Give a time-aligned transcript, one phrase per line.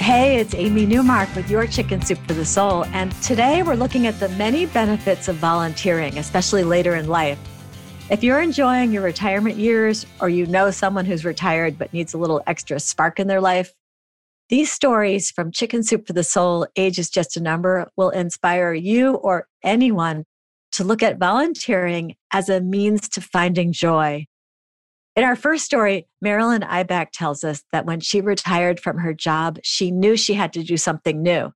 [0.00, 2.86] Hey, it's Amy Newmark with your Chicken Soup for the Soul.
[2.86, 7.38] And today we're looking at the many benefits of volunteering, especially later in life.
[8.08, 12.18] If you're enjoying your retirement years or you know someone who's retired but needs a
[12.18, 13.74] little extra spark in their life,
[14.48, 18.72] these stories from Chicken Soup for the Soul, Age is Just a Number, will inspire
[18.72, 20.24] you or anyone
[20.72, 24.24] to look at volunteering as a means to finding joy
[25.20, 29.58] in our first story, Marilyn Ibach tells us that when she retired from her job,
[29.62, 31.52] she knew she had to do something new.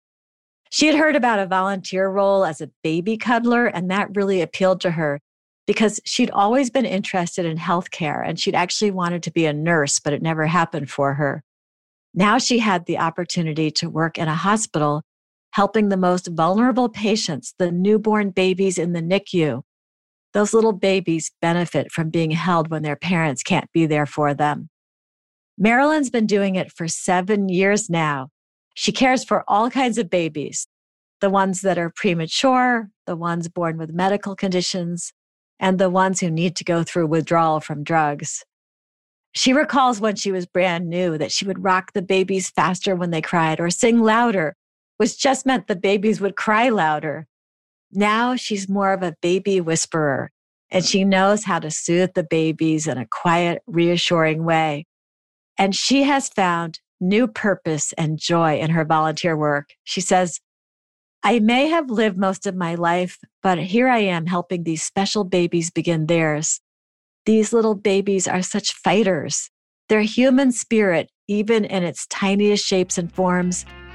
[0.69, 4.83] She had heard about a volunteer role as a baby cuddler, and that really appealed
[4.83, 5.19] to her
[5.67, 9.99] because she'd always been interested in healthcare and she'd actually wanted to be a nurse,
[9.99, 11.43] but it never happened for her.
[12.13, 15.05] Now she had the opportunity to work in a hospital
[15.53, 19.63] helping the most vulnerable patients, the newborn babies in the NICU,
[20.35, 24.69] those little babies benefit from being held when their parents can't be there for them.
[25.57, 28.29] Marilyn's been doing it for seven years now.
[28.75, 30.67] She cares for all kinds of babies
[31.21, 35.13] the ones that are premature, the ones born with medical conditions,
[35.59, 38.45] and the ones who need to go through withdrawal from drugs.
[39.33, 43.11] She recalls when she was brand new that she would rock the babies faster when
[43.11, 44.55] they cried or sing louder,
[44.99, 47.27] which just meant the babies would cry louder.
[47.95, 50.31] Now she's more of a baby whisperer
[50.71, 54.87] and she knows how to soothe the babies in a quiet, reassuring way.
[55.57, 59.69] And she has found new purpose and joy in her volunteer work.
[59.85, 60.41] She says,
[61.23, 65.23] I may have lived most of my life, but here I am helping these special
[65.23, 66.61] babies begin theirs.
[67.25, 69.51] These little babies are such fighters.
[69.89, 73.65] Their human spirit, even in its tiniest shapes and forms,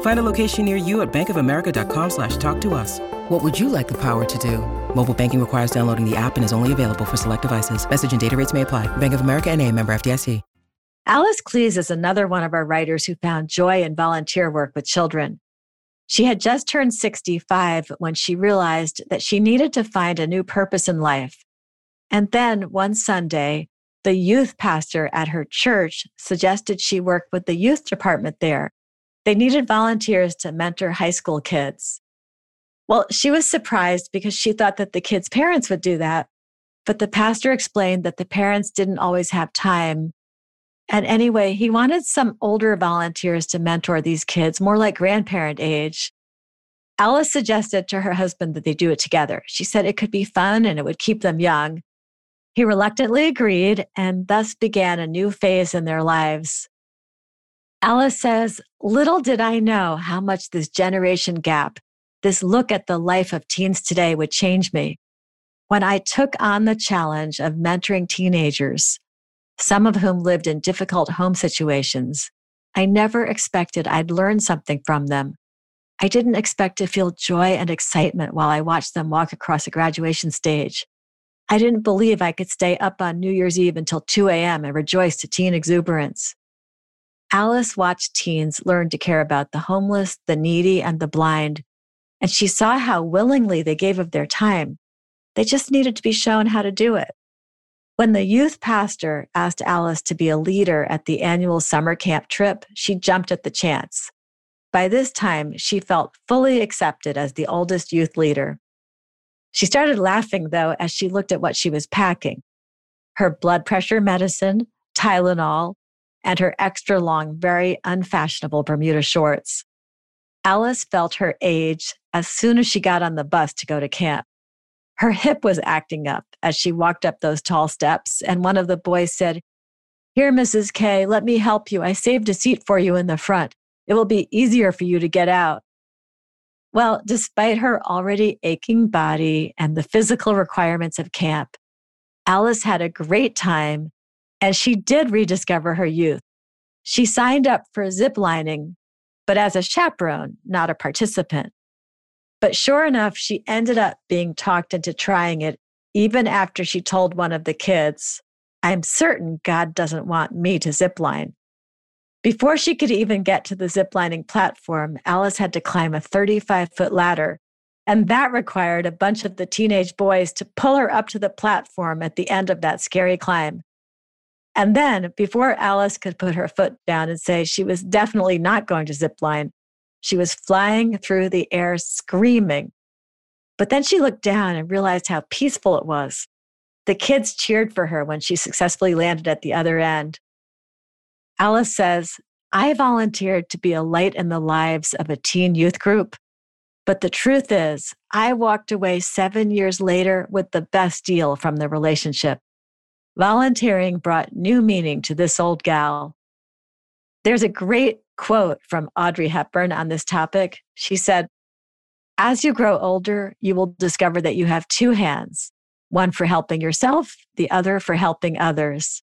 [0.00, 2.98] Find a location near you at bankofamerica.com slash talk to us.
[3.28, 4.58] What would you like the power to do?
[4.92, 7.88] Mobile banking requires downloading the app and is only available for select devices.
[7.88, 8.88] Message and data rates may apply.
[8.96, 10.42] Bank of America and a member FDIC.
[11.06, 14.84] Alice Klies is another one of our writers who found joy in volunteer work with
[14.84, 15.40] children.
[16.06, 20.44] She had just turned 65 when she realized that she needed to find a new
[20.44, 21.46] purpose in life.
[22.10, 23.70] And then one Sunday,
[24.04, 28.72] the youth pastor at her church suggested she work with the youth department there
[29.24, 32.00] they needed volunteers to mentor high school kids.
[32.88, 36.28] Well, she was surprised because she thought that the kids' parents would do that.
[36.86, 40.12] But the pastor explained that the parents didn't always have time.
[40.88, 46.12] And anyway, he wanted some older volunteers to mentor these kids, more like grandparent age.
[46.98, 49.42] Alice suggested to her husband that they do it together.
[49.46, 51.82] She said it could be fun and it would keep them young.
[52.54, 56.68] He reluctantly agreed and thus began a new phase in their lives.
[57.80, 61.78] Alice says, Little did I know how much this generation gap,
[62.22, 64.98] this look at the life of teens today would change me.
[65.68, 68.98] When I took on the challenge of mentoring teenagers,
[69.60, 72.30] some of whom lived in difficult home situations,
[72.74, 75.34] I never expected I'd learn something from them.
[76.00, 79.70] I didn't expect to feel joy and excitement while I watched them walk across a
[79.70, 80.86] graduation stage.
[81.48, 84.64] I didn't believe I could stay up on New Year's Eve until 2 a.m.
[84.64, 86.34] and rejoice to teen exuberance.
[87.32, 91.62] Alice watched teens learn to care about the homeless, the needy, and the blind,
[92.20, 94.78] and she saw how willingly they gave of their time.
[95.34, 97.10] They just needed to be shown how to do it.
[97.96, 102.28] When the youth pastor asked Alice to be a leader at the annual summer camp
[102.28, 104.10] trip, she jumped at the chance.
[104.72, 108.58] By this time, she felt fully accepted as the oldest youth leader.
[109.50, 112.42] She started laughing, though, as she looked at what she was packing
[113.18, 114.64] her blood pressure medicine,
[114.96, 115.74] Tylenol,
[116.28, 119.64] and her extra long, very unfashionable Bermuda shorts.
[120.44, 123.88] Alice felt her age as soon as she got on the bus to go to
[123.88, 124.26] camp.
[124.98, 128.66] Her hip was acting up as she walked up those tall steps, and one of
[128.66, 129.40] the boys said,
[130.14, 130.70] Here, Mrs.
[130.70, 131.82] K, let me help you.
[131.82, 133.54] I saved a seat for you in the front.
[133.86, 135.62] It will be easier for you to get out.
[136.74, 141.56] Well, despite her already aching body and the physical requirements of camp,
[142.26, 143.92] Alice had a great time
[144.40, 146.22] and she did rediscover her youth.
[146.82, 148.74] She signed up for ziplining,
[149.26, 151.52] but as a chaperone, not a participant.
[152.40, 155.58] But sure enough, she ended up being talked into trying it,
[155.92, 158.22] even after she told one of the kids,
[158.62, 161.32] I'm certain God doesn't want me to zipline.
[162.22, 166.70] Before she could even get to the ziplining platform, Alice had to climb a 35
[166.76, 167.38] foot ladder.
[167.86, 171.30] And that required a bunch of the teenage boys to pull her up to the
[171.30, 173.62] platform at the end of that scary climb.
[174.58, 178.66] And then, before Alice could put her foot down and say she was definitely not
[178.66, 179.52] going to zip line,
[180.00, 182.72] she was flying through the air screaming.
[183.56, 186.26] But then she looked down and realized how peaceful it was.
[186.86, 190.18] The kids cheered for her when she successfully landed at the other end.
[191.38, 192.14] Alice says,
[192.52, 196.16] I volunteered to be a light in the lives of a teen youth group.
[196.84, 201.56] But the truth is, I walked away seven years later with the best deal from
[201.56, 202.40] the relationship.
[203.18, 206.14] Volunteering brought new meaning to this old gal.
[207.24, 210.60] There's a great quote from Audrey Hepburn on this topic.
[210.74, 211.28] She said,
[212.16, 215.52] As you grow older, you will discover that you have two hands
[215.90, 219.02] one for helping yourself, the other for helping others.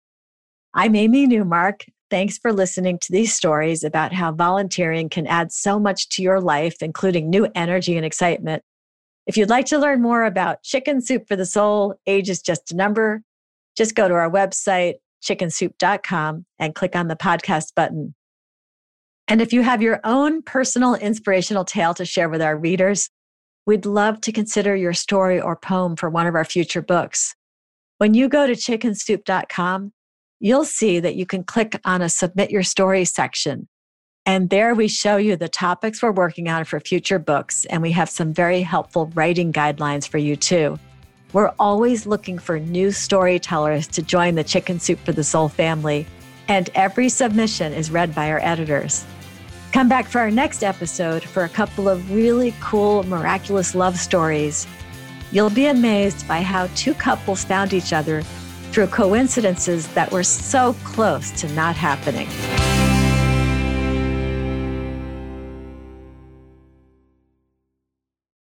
[0.73, 5.79] I'm Amy Newmark, Thanks for listening to these stories about how volunteering can add so
[5.79, 8.61] much to your life, including new energy and excitement.
[9.25, 12.71] If you'd like to learn more about Chicken Soup for the Soul, age is just
[12.71, 13.23] a number,
[13.75, 18.15] just go to our website, chickensoup.com, and click on the podcast button.
[19.27, 23.09] And if you have your own personal inspirational tale to share with our readers,
[23.65, 27.35] we'd love to consider your story or poem for one of our future books.
[27.97, 29.93] When you go to chickensoup.com,
[30.39, 33.67] you'll see that you can click on a submit your story section.
[34.27, 37.65] And there we show you the topics we're working on for future books.
[37.65, 40.79] And we have some very helpful writing guidelines for you too.
[41.35, 46.07] We're always looking for new storytellers to join the Chicken Soup for the Soul family.
[46.47, 49.03] And every submission is read by our editors.
[49.73, 54.65] Come back for our next episode for a couple of really cool, miraculous love stories.
[55.33, 58.21] You'll be amazed by how two couples found each other
[58.71, 62.29] through coincidences that were so close to not happening.